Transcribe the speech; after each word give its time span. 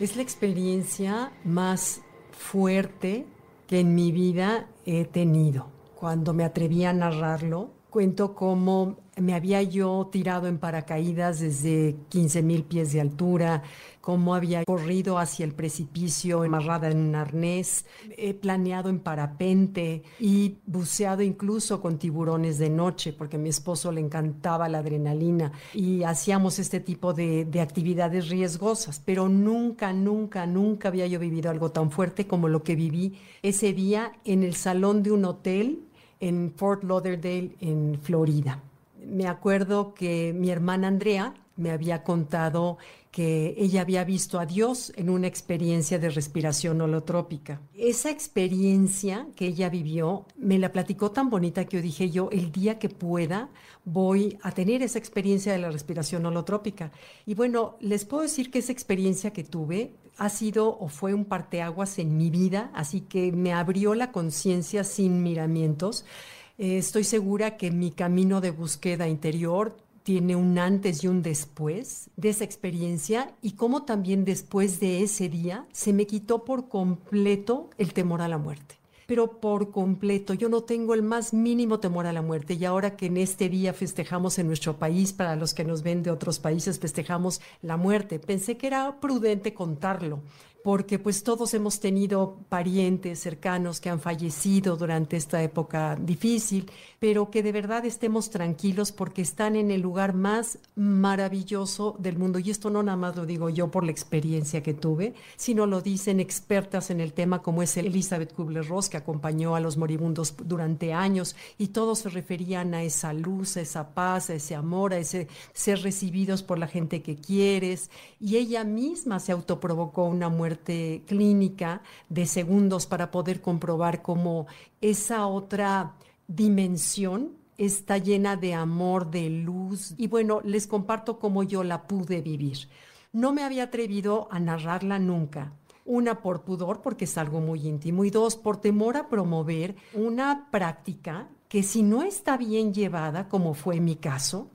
Es 0.00 0.16
la 0.16 0.22
experiencia 0.22 1.30
más 1.44 2.00
fuerte 2.32 3.26
que 3.66 3.80
en 3.80 3.94
mi 3.94 4.12
vida 4.12 4.66
he 4.86 5.04
tenido. 5.04 5.66
Cuando 5.94 6.32
me 6.32 6.44
atreví 6.44 6.86
a 6.86 6.94
narrarlo, 6.94 7.68
cuento 7.90 8.34
cómo 8.34 8.98
me 9.16 9.34
había 9.34 9.62
yo 9.62 10.08
tirado 10.10 10.46
en 10.46 10.58
paracaídas 10.58 11.40
desde 11.40 11.96
15 12.08 12.42
mil 12.42 12.64
pies 12.64 12.92
de 12.92 13.00
altura, 13.00 13.62
cómo 14.00 14.34
había 14.34 14.64
corrido 14.64 15.18
hacia 15.18 15.44
el 15.44 15.52
precipicio 15.52 16.42
amarrada 16.42 16.88
en 16.88 16.98
un 16.98 17.14
arnés, 17.14 17.84
he 18.16 18.32
planeado 18.32 18.88
en 18.88 18.98
parapente 18.98 20.02
y 20.18 20.56
buceado 20.64 21.22
incluso 21.22 21.82
con 21.82 21.98
tiburones 21.98 22.58
de 22.58 22.70
noche, 22.70 23.12
porque 23.12 23.36
a 23.36 23.38
mi 23.38 23.50
esposo 23.50 23.92
le 23.92 24.00
encantaba 24.00 24.68
la 24.68 24.78
adrenalina 24.78 25.52
y 25.74 26.02
hacíamos 26.02 26.58
este 26.58 26.80
tipo 26.80 27.12
de, 27.12 27.44
de 27.44 27.60
actividades 27.60 28.28
riesgosas, 28.28 29.02
pero 29.04 29.28
nunca, 29.28 29.92
nunca, 29.92 30.46
nunca 30.46 30.88
había 30.88 31.06
yo 31.06 31.18
vivido 31.18 31.50
algo 31.50 31.72
tan 31.72 31.90
fuerte 31.90 32.26
como 32.26 32.48
lo 32.48 32.62
que 32.62 32.74
viví 32.74 33.18
ese 33.42 33.72
día 33.74 34.12
en 34.24 34.44
el 34.44 34.54
salón 34.54 35.02
de 35.02 35.12
un 35.12 35.24
hotel 35.26 35.89
en 36.20 36.52
Fort 36.54 36.84
Lauderdale, 36.84 37.56
en 37.60 37.98
Florida. 38.00 38.62
Me 39.04 39.26
acuerdo 39.26 39.94
que 39.94 40.32
mi 40.36 40.50
hermana 40.50 40.88
Andrea 40.88 41.34
me 41.56 41.70
había 41.70 42.02
contado 42.02 42.78
que 43.10 43.54
ella 43.58 43.80
había 43.80 44.04
visto 44.04 44.38
a 44.38 44.46
Dios 44.46 44.92
en 44.96 45.10
una 45.10 45.26
experiencia 45.26 45.98
de 45.98 46.10
respiración 46.10 46.80
holotrópica. 46.80 47.60
Esa 47.74 48.10
experiencia 48.10 49.26
que 49.34 49.48
ella 49.48 49.68
vivió 49.68 50.26
me 50.36 50.58
la 50.58 50.70
platicó 50.70 51.10
tan 51.10 51.28
bonita 51.28 51.64
que 51.64 51.78
yo 51.78 51.82
dije 51.82 52.10
yo, 52.10 52.30
el 52.30 52.52
día 52.52 52.78
que 52.78 52.88
pueda 52.88 53.48
voy 53.84 54.38
a 54.42 54.52
tener 54.52 54.82
esa 54.82 54.98
experiencia 54.98 55.52
de 55.52 55.58
la 55.58 55.70
respiración 55.70 56.24
holotrópica. 56.24 56.92
Y 57.26 57.34
bueno, 57.34 57.76
les 57.80 58.04
puedo 58.04 58.22
decir 58.22 58.50
que 58.50 58.60
esa 58.60 58.72
experiencia 58.72 59.32
que 59.32 59.44
tuve 59.44 59.92
ha 60.20 60.28
sido 60.28 60.78
o 60.78 60.88
fue 60.88 61.14
un 61.14 61.24
parteaguas 61.24 61.98
en 61.98 62.18
mi 62.18 62.28
vida, 62.28 62.70
así 62.74 63.00
que 63.00 63.32
me 63.32 63.54
abrió 63.54 63.94
la 63.94 64.12
conciencia 64.12 64.84
sin 64.84 65.22
miramientos. 65.22 66.04
Eh, 66.58 66.76
estoy 66.76 67.04
segura 67.04 67.56
que 67.56 67.70
mi 67.70 67.90
camino 67.90 68.42
de 68.42 68.50
búsqueda 68.50 69.08
interior 69.08 69.78
tiene 70.02 70.36
un 70.36 70.58
antes 70.58 71.02
y 71.02 71.08
un 71.08 71.22
después 71.22 72.10
de 72.18 72.28
esa 72.28 72.44
experiencia 72.44 73.32
y 73.40 73.52
cómo 73.52 73.84
también 73.84 74.26
después 74.26 74.78
de 74.78 75.02
ese 75.02 75.30
día 75.30 75.66
se 75.72 75.94
me 75.94 76.06
quitó 76.06 76.44
por 76.44 76.68
completo 76.68 77.70
el 77.78 77.94
temor 77.94 78.20
a 78.20 78.28
la 78.28 78.36
muerte. 78.36 78.79
Pero 79.10 79.40
por 79.40 79.72
completo, 79.72 80.34
yo 80.34 80.48
no 80.48 80.62
tengo 80.62 80.94
el 80.94 81.02
más 81.02 81.34
mínimo 81.34 81.80
temor 81.80 82.06
a 82.06 82.12
la 82.12 82.22
muerte. 82.22 82.54
Y 82.54 82.64
ahora 82.64 82.94
que 82.94 83.06
en 83.06 83.16
este 83.16 83.48
día 83.48 83.72
festejamos 83.72 84.38
en 84.38 84.46
nuestro 84.46 84.78
país, 84.78 85.12
para 85.12 85.34
los 85.34 85.52
que 85.52 85.64
nos 85.64 85.82
ven 85.82 86.04
de 86.04 86.12
otros 86.12 86.38
países, 86.38 86.78
festejamos 86.78 87.40
la 87.60 87.76
muerte, 87.76 88.20
pensé 88.20 88.56
que 88.56 88.68
era 88.68 89.00
prudente 89.00 89.52
contarlo 89.52 90.20
porque 90.62 90.98
pues 90.98 91.22
todos 91.22 91.54
hemos 91.54 91.80
tenido 91.80 92.36
parientes 92.48 93.20
cercanos 93.20 93.80
que 93.80 93.88
han 93.88 94.00
fallecido 94.00 94.76
durante 94.76 95.16
esta 95.16 95.42
época 95.42 95.96
difícil, 95.96 96.70
pero 96.98 97.30
que 97.30 97.42
de 97.42 97.52
verdad 97.52 97.86
estemos 97.86 98.28
tranquilos 98.28 98.92
porque 98.92 99.22
están 99.22 99.56
en 99.56 99.70
el 99.70 99.80
lugar 99.80 100.14
más 100.14 100.58
maravilloso 100.76 101.96
del 101.98 102.18
mundo. 102.18 102.38
Y 102.38 102.50
esto 102.50 102.68
no 102.68 102.82
nada 102.82 102.96
más 102.96 103.16
lo 103.16 103.24
digo 103.24 103.48
yo 103.48 103.70
por 103.70 103.84
la 103.84 103.90
experiencia 103.90 104.62
que 104.62 104.74
tuve, 104.74 105.14
sino 105.36 105.66
lo 105.66 105.80
dicen 105.80 106.20
expertas 106.20 106.90
en 106.90 107.00
el 107.00 107.14
tema 107.14 107.40
como 107.42 107.62
es 107.62 107.76
Elizabeth 107.76 108.34
Kubler-Ross, 108.34 108.90
que 108.90 108.98
acompañó 108.98 109.56
a 109.56 109.60
los 109.60 109.78
moribundos 109.78 110.34
durante 110.44 110.92
años 110.92 111.36
y 111.56 111.68
todos 111.68 112.00
se 112.00 112.10
referían 112.10 112.74
a 112.74 112.82
esa 112.82 113.14
luz, 113.14 113.56
a 113.56 113.62
esa 113.62 113.94
paz, 113.94 114.28
a 114.28 114.34
ese 114.34 114.54
amor, 114.54 114.92
a 114.92 114.98
ese 114.98 115.28
ser 115.54 115.80
recibidos 115.80 116.42
por 116.42 116.58
la 116.58 116.66
gente 116.66 117.00
que 117.02 117.16
quieres. 117.16 117.90
Y 118.20 118.36
ella 118.36 118.64
misma 118.64 119.20
se 119.20 119.32
autoprovocó 119.32 120.04
una 120.04 120.28
muerte 120.28 120.49
clínica 120.58 121.82
de 122.08 122.26
segundos 122.26 122.86
para 122.86 123.10
poder 123.10 123.40
comprobar 123.40 124.02
cómo 124.02 124.46
esa 124.80 125.26
otra 125.26 125.94
dimensión 126.26 127.32
está 127.58 127.98
llena 127.98 128.36
de 128.36 128.54
amor, 128.54 129.10
de 129.10 129.28
luz. 129.28 129.94
Y 129.98 130.06
bueno, 130.08 130.40
les 130.44 130.66
comparto 130.66 131.18
cómo 131.18 131.42
yo 131.42 131.62
la 131.62 131.86
pude 131.86 132.22
vivir. 132.22 132.68
No 133.12 133.32
me 133.32 133.42
había 133.42 133.64
atrevido 133.64 134.28
a 134.30 134.40
narrarla 134.40 134.98
nunca. 134.98 135.52
Una, 135.84 136.22
por 136.22 136.42
pudor, 136.42 136.80
porque 136.80 137.04
es 137.04 137.18
algo 137.18 137.40
muy 137.40 137.66
íntimo. 137.66 138.04
Y 138.04 138.10
dos, 138.10 138.36
por 138.36 138.58
temor 138.58 138.96
a 138.96 139.08
promover 139.08 139.76
una 139.92 140.48
práctica 140.50 141.28
que 141.48 141.62
si 141.62 141.82
no 141.82 142.02
está 142.02 142.36
bien 142.36 142.72
llevada, 142.72 143.28
como 143.28 143.54
fue 143.54 143.80
mi 143.80 143.96
caso, 143.96 144.48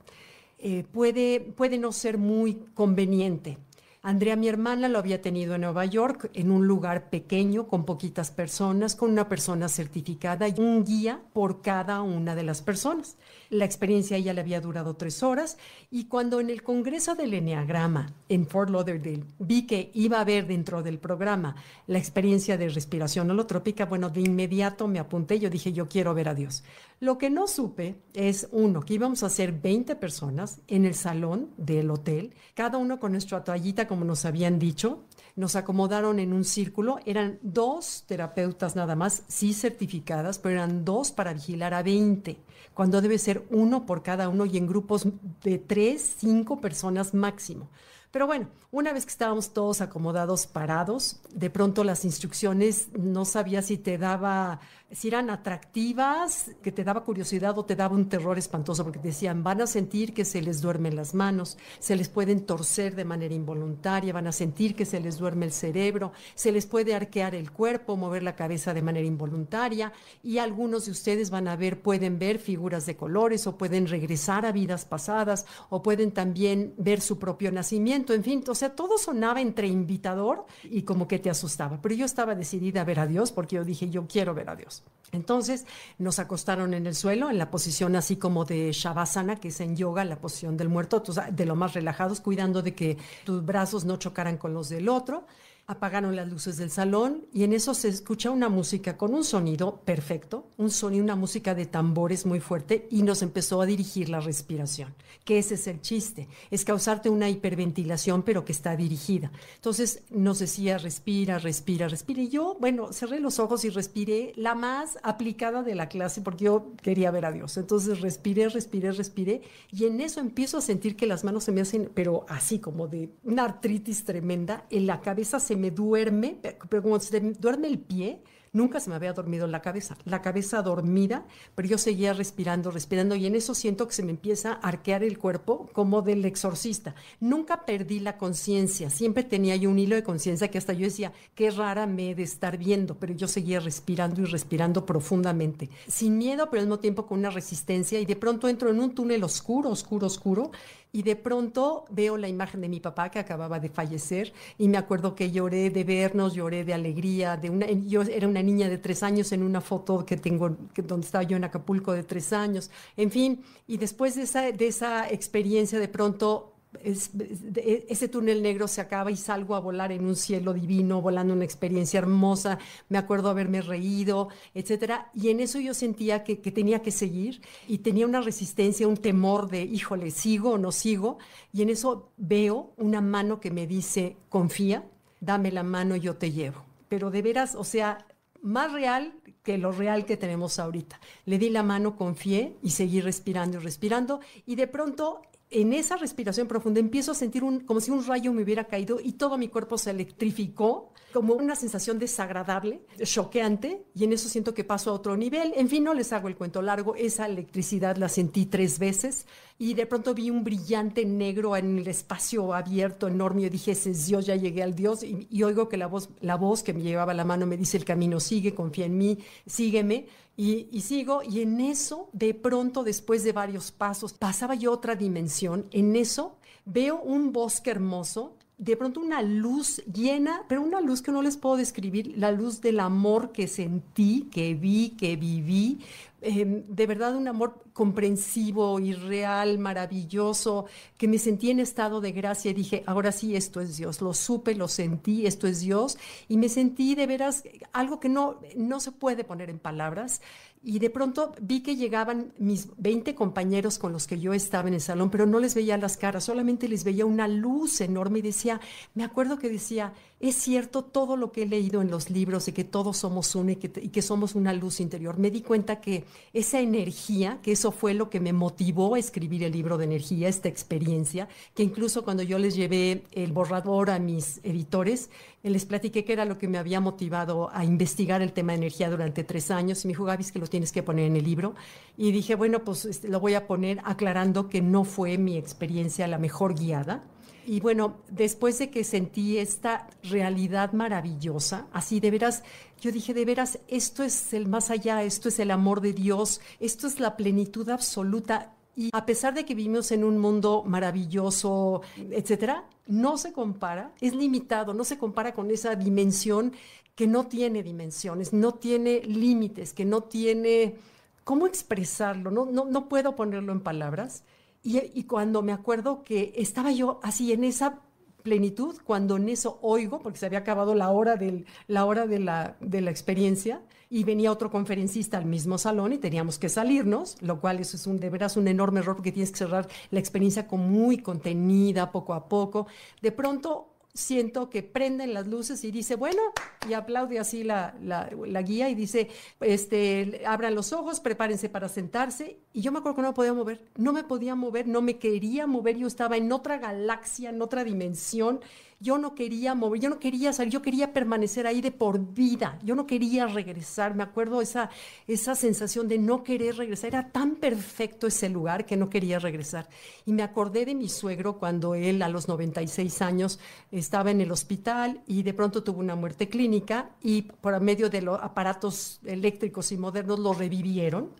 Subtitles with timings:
[0.58, 3.58] eh, puede, puede no ser muy conveniente.
[4.06, 8.30] Andrea, mi hermana, lo había tenido en Nueva York, en un lugar pequeño, con poquitas
[8.30, 13.16] personas, con una persona certificada y un guía por cada una de las personas.
[13.50, 15.58] La experiencia ya le había durado tres horas
[15.90, 20.46] y cuando en el Congreso del Enneagrama en Fort Lauderdale vi que iba a haber
[20.46, 21.56] dentro del programa
[21.88, 26.28] la experiencia de respiración holotrópica, bueno, de inmediato me apunté, yo dije, yo quiero ver
[26.28, 26.62] a Dios.
[26.98, 31.50] Lo que no supe es, uno, que íbamos a ser 20 personas en el salón
[31.58, 35.04] del hotel, cada uno con nuestra toallita, como nos habían dicho.
[35.36, 36.98] Nos acomodaron en un círculo.
[37.06, 42.36] Eran dos terapeutas nada más, sí certificadas, pero eran dos para vigilar a 20,
[42.74, 45.08] cuando debe ser uno por cada uno y en grupos
[45.42, 47.70] de tres, cinco personas máximo.
[48.10, 53.62] Pero bueno, una vez que estábamos todos acomodados, parados, de pronto las instrucciones no sabía
[53.62, 54.60] si te daba
[54.92, 59.42] si eran atractivas, que te daba curiosidad o te daba un terror espantoso, porque decían,
[59.42, 63.34] van a sentir que se les duermen las manos, se les pueden torcer de manera
[63.34, 67.50] involuntaria, van a sentir que se les duerme el cerebro, se les puede arquear el
[67.50, 69.92] cuerpo, mover la cabeza de manera involuntaria,
[70.22, 74.46] y algunos de ustedes van a ver, pueden ver figuras de colores o pueden regresar
[74.46, 78.98] a vidas pasadas o pueden también ver su propio nacimiento, en fin, o sea, todo
[78.98, 83.06] sonaba entre invitador y como que te asustaba, pero yo estaba decidida a ver a
[83.08, 84.75] Dios porque yo dije, yo quiero ver a Dios.
[85.12, 85.64] Entonces
[85.98, 89.76] nos acostaron en el suelo, en la posición así como de Shavasana, que es en
[89.76, 93.96] yoga, la posición del muerto, de lo más relajados, cuidando de que tus brazos no
[93.96, 95.26] chocaran con los del otro
[95.66, 99.80] apagaron las luces del salón y en eso se escucha una música con un sonido
[99.84, 104.20] perfecto, un sonido, una música de tambores muy fuerte y nos empezó a dirigir la
[104.20, 104.94] respiración,
[105.24, 109.32] que ese es el chiste, es causarte una hiperventilación pero que está dirigida.
[109.56, 114.54] Entonces nos decía respira, respira, respira y yo, bueno, cerré los ojos y respiré la
[114.54, 117.56] más aplicada de la clase porque yo quería ver a Dios.
[117.56, 119.42] Entonces respiré, respiré, respiré
[119.72, 122.86] y en eso empiezo a sentir que las manos se me hacen, pero así como
[122.86, 126.38] de una artritis tremenda, en la cabeza se me duerme,
[126.68, 128.22] pero como se me duerme el pie,
[128.56, 133.14] Nunca se me había dormido la cabeza, la cabeza dormida, pero yo seguía respirando, respirando
[133.14, 136.94] y en eso siento que se me empieza a arquear el cuerpo como del exorcista.
[137.20, 141.12] Nunca perdí la conciencia, siempre tenía yo un hilo de conciencia que hasta yo decía,
[141.34, 146.16] qué rara me he de estar viendo, pero yo seguía respirando y respirando profundamente, sin
[146.16, 149.22] miedo, pero al mismo tiempo con una resistencia y de pronto entro en un túnel
[149.22, 150.50] oscuro, oscuro, oscuro
[150.96, 154.78] y de pronto veo la imagen de mi papá que acababa de fallecer y me
[154.78, 158.78] acuerdo que lloré de vernos, lloré de alegría, de una, yo era una niña de
[158.78, 162.70] tres años en una foto que tengo, donde estaba yo en Acapulco de tres años,
[162.96, 168.80] en fin, y después de esa, de esa experiencia de pronto ese túnel negro se
[168.80, 172.58] acaba y salgo a volar en un cielo divino, volando una experiencia hermosa,
[172.88, 177.42] me acuerdo haberme reído, etcétera, y en eso yo sentía que, que, tenía que seguir
[177.68, 181.18] y tenía una resistencia, un temor de, híjole, sigo o no sigo,
[181.52, 184.84] y en eso veo una mano que me dice, confía,
[185.20, 186.64] dame la mano, yo te llevo.
[186.88, 188.06] Pero de veras, o sea,
[188.42, 191.00] más real que lo real que tenemos ahorita.
[191.24, 195.96] Le di la mano, confié y seguí respirando y respirando y de pronto en esa
[195.96, 199.38] respiración profunda empiezo a sentir un, como si un rayo me hubiera caído y todo
[199.38, 204.90] mi cuerpo se electrificó, como una sensación desagradable, choqueante, y en eso siento que paso
[204.90, 205.54] a otro nivel.
[205.56, 209.24] En fin, no les hago el cuento largo, esa electricidad la sentí tres veces
[209.58, 213.92] y de pronto vi un brillante negro en el espacio abierto, enorme, y dije, ese
[213.92, 216.74] es Dios, ya llegué al Dios, y, y oigo que la voz, la voz que
[216.74, 219.16] me llevaba la mano me dice, el camino sigue, confía en mí,
[219.46, 224.94] sígueme y, sigo, y en eso, de pronto, después de varios pasos, pasaba yo otra
[224.94, 225.66] dimensión.
[225.70, 226.36] En eso
[226.66, 231.36] veo un bosque hermoso, de pronto una luz llena, pero una luz que no les
[231.36, 235.80] puedo describir, la luz del amor que sentí, que vi, que viví,
[236.22, 240.64] Em, de verdad un amor comprensivo y real, maravilloso,
[240.96, 244.14] que me sentí en estado de gracia y dije, ahora sí, esto es Dios, lo
[244.14, 248.80] supe, lo sentí, esto es Dios, y me sentí de veras algo que no, no
[248.80, 250.22] se puede poner en palabras.
[250.62, 254.74] Y de pronto vi que llegaban mis 20 compañeros con los que yo estaba en
[254.74, 258.22] el salón, pero no les veía las caras, solamente les veía una luz enorme y
[258.22, 258.60] decía,
[258.94, 262.52] me acuerdo que decía, es cierto todo lo que he leído en los libros y
[262.52, 265.18] que todos somos uno y que, somos una luz interior.
[265.18, 269.44] Me di cuenta que esa energía, que eso fue lo que me motivó a escribir
[269.44, 273.98] el libro de energía, esta experiencia, que incluso cuando yo les llevé el borrador a
[273.98, 275.10] mis editores,
[275.42, 278.88] les platiqué que era lo que me había motivado a investigar el tema de energía
[278.88, 279.84] durante tres años.
[279.84, 281.54] Y me dijo, Gaby, que lo tienes que poner en el libro.
[281.98, 286.06] Y dije, bueno, pues este, lo voy a poner aclarando que no fue mi experiencia
[286.06, 287.04] la mejor guiada
[287.46, 292.42] y bueno, después de que sentí esta realidad maravillosa, así de veras,
[292.80, 296.40] yo dije, de veras, esto es el más allá, esto es el amor de Dios,
[296.58, 298.52] esto es la plenitud absoluta.
[298.74, 304.14] Y a pesar de que vivimos en un mundo maravilloso, etcétera, no se compara, es
[304.14, 306.52] limitado, no se compara con esa dimensión
[306.96, 310.76] que no tiene dimensiones, no tiene límites, que no tiene
[311.22, 314.24] cómo expresarlo, no, no, no puedo ponerlo en palabras.
[314.68, 317.82] Y, cuando me acuerdo que estaba yo así en esa
[318.24, 322.18] plenitud, cuando en eso oigo, porque se había acabado la hora, del, la hora de,
[322.18, 327.16] la, de la experiencia, y venía otro conferencista al mismo salón y teníamos que salirnos,
[327.22, 330.00] lo cual eso es un, de veras un enorme error porque tienes que cerrar la
[330.00, 332.66] experiencia con muy contenida, poco a poco.
[333.00, 336.20] De pronto siento que prenden las luces y dice, bueno,
[336.68, 339.08] y aplaude así la, la, guía y dice,
[339.40, 342.38] este, abran los ojos, prepárense para sentarse.
[342.52, 344.98] Y yo me acuerdo que no me podía mover, no me podía mover, no me
[344.98, 348.40] quería mover, yo estaba en otra galaxia, en otra dimensión
[348.78, 352.58] yo no quería mover, yo no quería salir, yo quería permanecer ahí de por vida,
[352.62, 353.94] yo no quería regresar.
[353.94, 354.70] Me acuerdo esa,
[355.06, 359.68] esa sensación de no querer regresar, era tan perfecto ese lugar que no quería regresar.
[360.04, 363.38] Y me acordé de mi suegro cuando él a los 96 años
[363.70, 368.02] estaba en el hospital y de pronto tuvo una muerte clínica y por medio de
[368.02, 371.12] los aparatos eléctricos y modernos lo revivieron.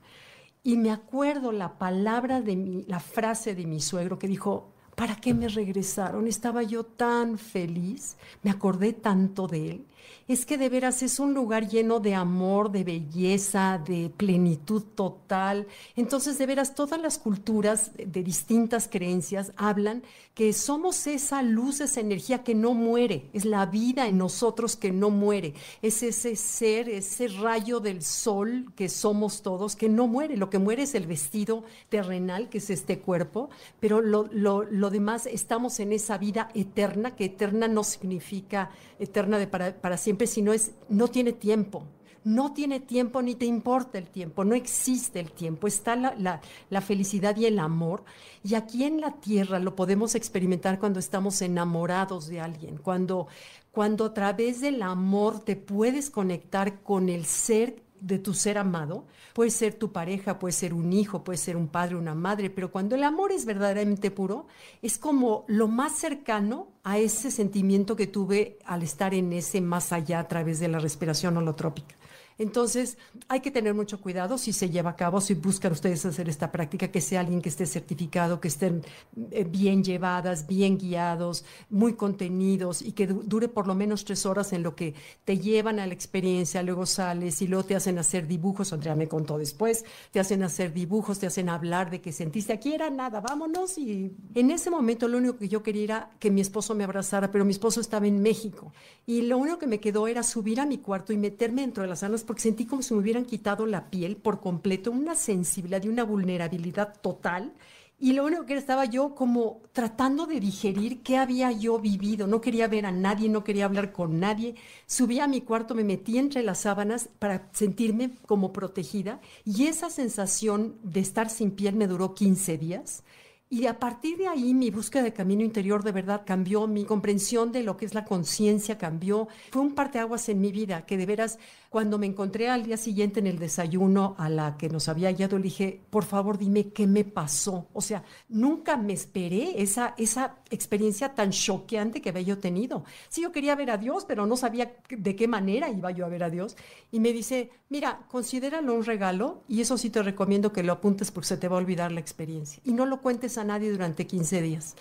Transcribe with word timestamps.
Y 0.62 0.76
me 0.76 0.90
acuerdo 0.90 1.52
la 1.52 1.78
palabra 1.78 2.40
de 2.40 2.56
mi, 2.56 2.82
la 2.88 3.00
frase 3.00 3.54
de 3.54 3.66
mi 3.66 3.80
suegro 3.80 4.18
que 4.18 4.26
dijo, 4.26 4.72
¿Para 4.96 5.14
qué 5.14 5.32
me 5.34 5.46
regresaron? 5.48 6.26
Estaba 6.26 6.64
yo 6.64 6.82
tan 6.84 7.38
feliz, 7.38 8.16
me 8.42 8.50
acordé 8.50 8.92
tanto 8.92 9.46
de 9.46 9.70
él 9.70 9.86
es 10.28 10.44
que 10.44 10.58
de 10.58 10.68
veras 10.68 11.02
es 11.02 11.20
un 11.20 11.34
lugar 11.34 11.68
lleno 11.68 12.00
de 12.00 12.14
amor, 12.14 12.72
de 12.72 12.82
belleza, 12.82 13.80
de 13.86 14.10
plenitud 14.10 14.82
total. 14.82 15.68
Entonces, 15.94 16.36
de 16.38 16.46
veras, 16.46 16.74
todas 16.74 17.00
las 17.00 17.18
culturas 17.18 17.92
de 17.96 18.22
distintas 18.24 18.88
creencias 18.88 19.52
hablan 19.56 20.02
que 20.34 20.52
somos 20.52 21.06
esa 21.06 21.42
luz, 21.42 21.80
esa 21.80 22.00
energía 22.00 22.42
que 22.42 22.54
no 22.54 22.74
muere, 22.74 23.30
es 23.32 23.44
la 23.44 23.66
vida 23.66 24.08
en 24.08 24.18
nosotros 24.18 24.76
que 24.76 24.90
no 24.90 25.10
muere, 25.10 25.54
es 25.80 26.02
ese 26.02 26.36
ser, 26.36 26.88
ese 26.88 27.28
rayo 27.28 27.80
del 27.80 28.02
sol 28.02 28.66
que 28.74 28.88
somos 28.88 29.42
todos, 29.42 29.76
que 29.76 29.88
no 29.88 30.08
muere. 30.08 30.36
Lo 30.36 30.50
que 30.50 30.58
muere 30.58 30.82
es 30.82 30.94
el 30.94 31.06
vestido 31.06 31.64
terrenal, 31.88 32.48
que 32.48 32.58
es 32.58 32.68
este 32.68 32.98
cuerpo, 32.98 33.48
pero 33.78 34.00
lo, 34.00 34.28
lo, 34.32 34.85
demás 34.90 35.26
estamos 35.26 35.80
en 35.80 35.92
esa 35.92 36.18
vida 36.18 36.48
eterna, 36.54 37.16
que 37.16 37.26
eterna 37.26 37.68
no 37.68 37.84
significa 37.84 38.70
eterna 38.98 39.38
de 39.38 39.46
para, 39.46 39.74
para 39.74 39.96
siempre, 39.96 40.26
sino 40.26 40.52
es, 40.52 40.72
no 40.88 41.08
tiene 41.08 41.32
tiempo, 41.32 41.84
no 42.26 42.52
tiene 42.52 42.80
tiempo 42.80 43.22
ni 43.22 43.36
te 43.36 43.46
importa 43.46 43.98
el 43.98 44.08
tiempo, 44.08 44.44
no 44.44 44.56
existe 44.56 45.20
el 45.20 45.30
tiempo, 45.30 45.68
está 45.68 45.94
la, 45.94 46.40
la, 46.70 46.80
felicidad 46.80 47.36
y 47.36 47.46
el 47.46 47.60
amor. 47.60 48.02
Y 48.42 48.56
aquí 48.56 48.82
en 48.82 49.00
la 49.00 49.12
tierra 49.12 49.60
lo 49.60 49.76
podemos 49.76 50.16
experimentar 50.16 50.80
cuando 50.80 50.98
estamos 50.98 51.40
enamorados 51.40 52.26
de 52.26 52.40
alguien, 52.40 52.78
cuando, 52.78 53.28
cuando 53.70 54.06
a 54.06 54.12
través 54.12 54.60
del 54.60 54.82
amor 54.82 55.38
te 55.38 55.54
puedes 55.54 56.10
conectar 56.10 56.82
con 56.82 57.10
el 57.10 57.26
ser 57.26 57.85
de 58.00 58.18
tu 58.18 58.34
ser 58.34 58.58
amado. 58.58 59.06
Puede 59.34 59.50
ser 59.50 59.74
tu 59.74 59.92
pareja, 59.92 60.38
puede 60.38 60.52
ser 60.52 60.74
un 60.74 60.92
hijo, 60.92 61.24
puede 61.24 61.38
ser 61.38 61.56
un 61.56 61.68
padre, 61.68 61.96
una 61.96 62.14
madre, 62.14 62.50
pero 62.50 62.70
cuando 62.70 62.94
el 62.94 63.04
amor 63.04 63.32
es 63.32 63.44
verdaderamente 63.44 64.10
puro, 64.10 64.46
es 64.82 64.98
como 64.98 65.44
lo 65.48 65.68
más 65.68 65.92
cercano 65.92 66.68
a 66.84 66.98
ese 66.98 67.30
sentimiento 67.30 67.96
que 67.96 68.06
tuve 68.06 68.58
al 68.64 68.82
estar 68.82 69.14
en 69.14 69.32
ese 69.32 69.60
más 69.60 69.92
allá 69.92 70.20
a 70.20 70.28
través 70.28 70.60
de 70.60 70.68
la 70.68 70.78
respiración 70.78 71.36
holotrópica. 71.36 71.96
Entonces, 72.38 72.98
hay 73.28 73.40
que 73.40 73.50
tener 73.50 73.74
mucho 73.74 74.00
cuidado 74.00 74.36
si 74.36 74.52
se 74.52 74.68
lleva 74.68 74.90
a 74.90 74.96
cabo, 74.96 75.20
si 75.20 75.34
buscan 75.34 75.72
ustedes 75.72 76.04
hacer 76.04 76.28
esta 76.28 76.52
práctica, 76.52 76.88
que 76.88 77.00
sea 77.00 77.20
alguien 77.20 77.40
que 77.40 77.48
esté 77.48 77.66
certificado, 77.66 78.40
que 78.40 78.48
estén 78.48 78.82
eh, 79.30 79.44
bien 79.44 79.82
llevadas, 79.82 80.46
bien 80.46 80.76
guiados, 80.76 81.44
muy 81.70 81.94
contenidos 81.94 82.82
y 82.82 82.92
que 82.92 83.06
dure 83.06 83.48
por 83.48 83.66
lo 83.66 83.74
menos 83.74 84.04
tres 84.04 84.26
horas 84.26 84.52
en 84.52 84.62
lo 84.62 84.76
que 84.76 84.94
te 85.24 85.38
llevan 85.38 85.80
a 85.80 85.86
la 85.86 85.94
experiencia, 85.94 86.62
luego 86.62 86.84
sales 86.84 87.40
y 87.40 87.46
luego 87.46 87.64
te 87.64 87.76
hacen 87.76 87.98
hacer 87.98 88.26
dibujos, 88.26 88.72
Andrea 88.72 88.94
me 88.94 89.08
contó 89.08 89.38
después, 89.38 89.84
te 90.10 90.20
hacen 90.20 90.42
hacer 90.42 90.72
dibujos, 90.72 91.18
te 91.18 91.26
hacen 91.26 91.48
hablar 91.48 91.90
de 91.90 92.00
que 92.00 92.12
sentiste, 92.12 92.52
aquí 92.52 92.74
era 92.74 92.90
nada, 92.90 93.20
vámonos. 93.20 93.78
Y 93.78 94.12
en 94.34 94.50
ese 94.50 94.70
momento 94.70 95.08
lo 95.08 95.18
único 95.18 95.38
que 95.38 95.48
yo 95.48 95.62
quería 95.62 95.84
era 95.84 96.10
que 96.18 96.30
mi 96.30 96.40
esposo 96.40 96.74
me 96.74 96.84
abrazara, 96.84 97.30
pero 97.30 97.44
mi 97.44 97.52
esposo 97.52 97.80
estaba 97.80 98.06
en 98.06 98.20
México 98.20 98.72
y 99.06 99.22
lo 99.22 99.38
único 99.38 99.58
que 99.58 99.66
me 99.66 99.80
quedó 99.80 100.06
era 100.06 100.22
subir 100.22 100.60
a 100.60 100.66
mi 100.66 100.78
cuarto 100.78 101.12
y 101.12 101.16
meterme 101.16 101.62
dentro 101.62 101.82
de 101.82 101.88
las 101.88 102.00
salas 102.00 102.24
porque 102.26 102.42
sentí 102.42 102.66
como 102.66 102.82
si 102.82 102.94
me 102.94 103.00
hubieran 103.00 103.24
quitado 103.24 103.66
la 103.66 103.88
piel 103.88 104.16
por 104.16 104.40
completo, 104.40 104.90
una 104.90 105.14
sensibilidad 105.14 105.82
y 105.82 105.88
una 105.88 106.04
vulnerabilidad 106.04 107.00
total. 107.00 107.54
Y 107.98 108.12
lo 108.12 108.26
único 108.26 108.44
que 108.44 108.54
estaba 108.54 108.84
yo 108.84 109.14
como 109.14 109.62
tratando 109.72 110.26
de 110.26 110.38
digerir 110.38 111.02
qué 111.02 111.16
había 111.16 111.50
yo 111.50 111.78
vivido. 111.78 112.26
No 112.26 112.42
quería 112.42 112.68
ver 112.68 112.84
a 112.84 112.92
nadie, 112.92 113.30
no 113.30 113.42
quería 113.42 113.64
hablar 113.64 113.90
con 113.90 114.20
nadie. 114.20 114.54
Subí 114.86 115.18
a 115.18 115.26
mi 115.26 115.40
cuarto, 115.40 115.74
me 115.74 115.82
metí 115.82 116.18
entre 116.18 116.42
las 116.42 116.60
sábanas 116.60 117.08
para 117.18 117.48
sentirme 117.52 118.10
como 118.26 118.52
protegida. 118.52 119.20
Y 119.46 119.66
esa 119.66 119.88
sensación 119.88 120.76
de 120.82 121.00
estar 121.00 121.30
sin 121.30 121.52
piel 121.52 121.74
me 121.74 121.86
duró 121.86 122.14
15 122.14 122.58
días. 122.58 123.02
Y 123.48 123.66
a 123.66 123.78
partir 123.78 124.18
de 124.18 124.26
ahí 124.26 124.54
mi 124.54 124.70
búsqueda 124.70 125.04
de 125.04 125.12
camino 125.12 125.44
interior 125.44 125.84
de 125.84 125.92
verdad 125.92 126.24
cambió, 126.26 126.66
mi 126.66 126.84
comprensión 126.84 127.52
de 127.52 127.62
lo 127.62 127.76
que 127.76 127.86
es 127.86 127.94
la 127.94 128.04
conciencia 128.04 128.76
cambió. 128.76 129.28
Fue 129.52 129.62
un 129.62 129.76
parteaguas 129.76 130.28
en 130.28 130.40
mi 130.40 130.50
vida 130.50 130.84
que 130.84 130.96
de 130.96 131.06
veras 131.06 131.38
cuando 131.76 131.98
me 131.98 132.06
encontré 132.06 132.48
al 132.48 132.62
día 132.62 132.78
siguiente 132.78 133.20
en 133.20 133.26
el 133.26 133.38
desayuno 133.38 134.14
a 134.16 134.30
la 134.30 134.56
que 134.56 134.70
nos 134.70 134.88
había 134.88 135.12
guiado, 135.12 135.36
le 135.36 135.42
dije, 135.42 135.82
por 135.90 136.04
favor 136.04 136.38
dime 136.38 136.68
qué 136.68 136.86
me 136.86 137.04
pasó. 137.04 137.68
O 137.74 137.82
sea, 137.82 138.02
nunca 138.30 138.78
me 138.78 138.94
esperé 138.94 139.60
esa, 139.60 139.94
esa 139.98 140.36
experiencia 140.48 141.14
tan 141.14 141.32
choqueante 141.32 142.00
que 142.00 142.08
había 142.08 142.22
yo 142.22 142.38
tenido. 142.38 142.84
Sí, 143.10 143.20
yo 143.20 143.30
quería 143.30 143.54
ver 143.56 143.70
a 143.70 143.76
Dios, 143.76 144.06
pero 144.06 144.24
no 144.24 144.38
sabía 144.38 144.74
de 144.88 145.16
qué 145.16 145.28
manera 145.28 145.68
iba 145.68 145.90
yo 145.90 146.06
a 146.06 146.08
ver 146.08 146.24
a 146.24 146.30
Dios. 146.30 146.56
Y 146.90 146.98
me 146.98 147.12
dice, 147.12 147.50
mira, 147.68 148.06
considéralo 148.08 148.72
un 148.72 148.86
regalo 148.86 149.42
y 149.46 149.60
eso 149.60 149.76
sí 149.76 149.90
te 149.90 150.02
recomiendo 150.02 150.54
que 150.54 150.62
lo 150.62 150.72
apuntes 150.72 151.10
porque 151.10 151.28
se 151.28 151.36
te 151.36 151.46
va 151.46 151.56
a 151.56 151.58
olvidar 151.58 151.92
la 151.92 152.00
experiencia. 152.00 152.62
Y 152.64 152.72
no 152.72 152.86
lo 152.86 153.02
cuentes 153.02 153.36
a 153.36 153.44
nadie 153.44 153.70
durante 153.70 154.06
15 154.06 154.40
días. 154.40 154.76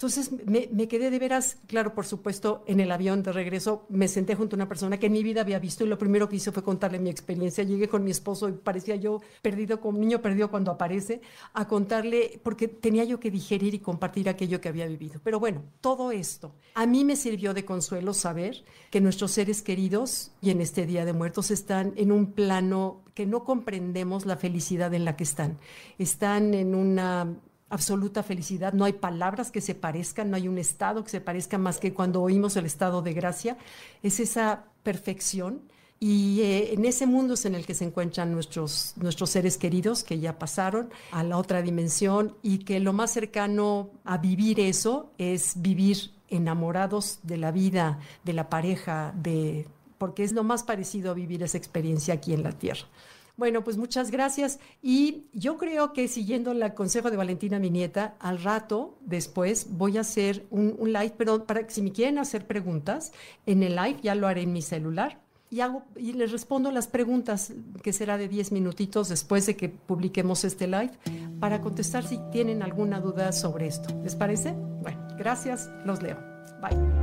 Entonces 0.00 0.30
me, 0.46 0.88
quedé 0.88 1.10
de 1.10 1.18
veras, 1.18 1.58
claro, 1.66 1.92
por 1.92 2.06
supuesto, 2.06 2.64
en 2.66 2.80
el 2.80 2.90
avión 2.90 3.22
de 3.22 3.32
regreso 3.32 3.84
me 3.90 4.08
senté 4.08 4.34
junto 4.34 4.56
a 4.56 4.56
una 4.56 4.66
persona 4.66 4.98
que 4.98 5.08
en 5.08 5.12
mi 5.12 5.22
vida 5.22 5.42
había 5.42 5.58
visto 5.58 5.84
y 5.84 5.88
lo 5.88 5.98
primero 5.98 6.26
que 6.26 6.36
hice 6.36 6.52
fue 6.52 6.62
contarle 6.62 6.98
mi 6.98 7.10
experiencia. 7.10 7.64
Llegué 7.64 7.86
con 7.86 8.02
mi 8.02 8.10
esposo 8.10 8.48
y 8.48 8.52
parecía 8.52 8.96
yo 8.96 9.20
perdido, 9.42 9.78
como 9.78 9.98
niño 9.98 10.22
perdido 10.22 10.50
cuando 10.50 10.70
aparece, 10.70 11.20
a 11.52 11.68
contarle, 11.68 12.40
porque 12.42 12.66
tenía 12.66 13.04
yo 13.04 13.20
que 13.20 13.30
digerir 13.30 13.74
y 13.74 13.80
compartir 13.80 14.30
aquello 14.30 14.58
que 14.58 14.70
había 14.70 14.86
vivido. 14.86 15.20
Pero 15.22 15.38
bueno, 15.38 15.64
todo 15.82 16.12
esto 16.12 16.54
a 16.74 16.86
mí 16.86 17.04
me 17.04 17.14
sirvió 17.14 17.52
de 17.52 17.66
consuelo 17.66 18.14
saber 18.14 18.64
que 18.90 19.02
nuestros 19.02 19.32
seres 19.32 19.60
queridos 19.60 20.32
y 20.40 20.48
en 20.48 20.62
este 20.62 20.86
Día 20.86 21.04
de 21.04 21.12
Muertos 21.12 21.50
están 21.50 21.92
en 21.96 22.10
un 22.10 22.32
plano 22.32 23.02
que 23.12 23.26
no 23.26 23.44
comprendemos 23.44 24.24
la 24.24 24.38
felicidad 24.38 24.94
en 24.94 25.04
la 25.04 25.14
que 25.14 25.24
están. 25.24 25.58
Están 25.98 26.54
en 26.54 26.74
una 26.74 27.36
absoluta 27.70 28.22
felicidad. 28.22 28.72
No 28.72 28.84
hay 28.84 28.92
palabras 28.92 29.50
que 29.50 29.60
se 29.60 29.74
parezcan, 29.74 30.30
no 30.30 30.36
hay 30.36 30.48
un 30.48 30.58
estado 30.58 31.02
que 31.02 31.10
se 31.10 31.20
parezca 31.20 31.56
más 31.56 31.78
que 31.78 31.94
cuando 31.94 32.20
oímos 32.20 32.56
el 32.56 32.66
estado 32.66 33.00
de 33.00 33.14
gracia. 33.14 33.56
Es 34.02 34.20
esa 34.20 34.64
perfección. 34.82 35.62
Y 36.02 36.40
eh, 36.40 36.72
en 36.72 36.86
ese 36.86 37.06
mundo 37.06 37.34
es 37.34 37.44
en 37.44 37.54
el 37.54 37.66
que 37.66 37.74
se 37.74 37.84
encuentran 37.84 38.32
nuestros, 38.32 38.94
nuestros 38.96 39.30
seres 39.30 39.58
queridos 39.58 40.02
que 40.02 40.18
ya 40.18 40.38
pasaron 40.38 40.88
a 41.12 41.22
la 41.22 41.36
otra 41.36 41.60
dimensión 41.60 42.36
y 42.42 42.58
que 42.58 42.80
lo 42.80 42.94
más 42.94 43.12
cercano 43.12 43.90
a 44.04 44.16
vivir 44.16 44.60
eso 44.60 45.12
es 45.18 45.60
vivir 45.60 46.12
enamorados 46.28 47.18
de 47.22 47.36
la 47.36 47.50
vida, 47.50 47.98
de 48.24 48.32
la 48.32 48.48
pareja, 48.48 49.12
de, 49.14 49.68
porque 49.98 50.24
es 50.24 50.32
lo 50.32 50.42
más 50.42 50.62
parecido 50.62 51.10
a 51.10 51.14
vivir 51.14 51.42
esa 51.42 51.58
experiencia 51.58 52.14
aquí 52.14 52.32
en 52.32 52.44
la 52.44 52.52
Tierra. 52.52 52.86
Bueno, 53.40 53.64
pues 53.64 53.78
muchas 53.78 54.10
gracias. 54.10 54.60
Y 54.82 55.24
yo 55.32 55.56
creo 55.56 55.94
que 55.94 56.08
siguiendo 56.08 56.52
el 56.52 56.74
consejo 56.74 57.10
de 57.10 57.16
Valentina, 57.16 57.58
mi 57.58 57.70
nieta, 57.70 58.14
al 58.20 58.42
rato, 58.42 58.98
después, 59.00 59.68
voy 59.70 59.96
a 59.96 60.02
hacer 60.02 60.44
un, 60.50 60.76
live, 60.92 61.14
pero 61.16 61.46
para 61.46 61.66
que 61.66 61.72
si 61.72 61.80
me 61.80 61.90
quieren 61.90 62.18
hacer 62.18 62.46
preguntas, 62.46 63.12
en 63.46 63.62
el 63.62 63.76
live 63.76 63.96
ya 64.02 64.14
lo 64.14 64.26
haré 64.28 64.42
en 64.42 64.52
mi 64.52 64.60
celular. 64.60 65.22
Y, 65.48 65.60
hago, 65.60 65.84
y 65.96 66.12
les 66.12 66.32
respondo 66.32 66.70
las 66.70 66.86
preguntas, 66.86 67.54
que 67.82 67.94
será 67.94 68.18
de 68.18 68.28
10 68.28 68.52
minutitos 68.52 69.08
después 69.08 69.46
de 69.46 69.56
que 69.56 69.70
publiquemos 69.70 70.44
este 70.44 70.66
live, 70.66 70.92
para 71.40 71.62
contestar 71.62 72.06
si 72.06 72.20
tienen 72.30 72.62
alguna 72.62 73.00
duda 73.00 73.32
sobre 73.32 73.68
esto. 73.68 73.88
¿Les 74.04 74.16
parece? 74.16 74.52
Bueno, 74.52 75.00
gracias, 75.16 75.70
los 75.86 76.02
leo. 76.02 76.18
Bye. 76.60 76.99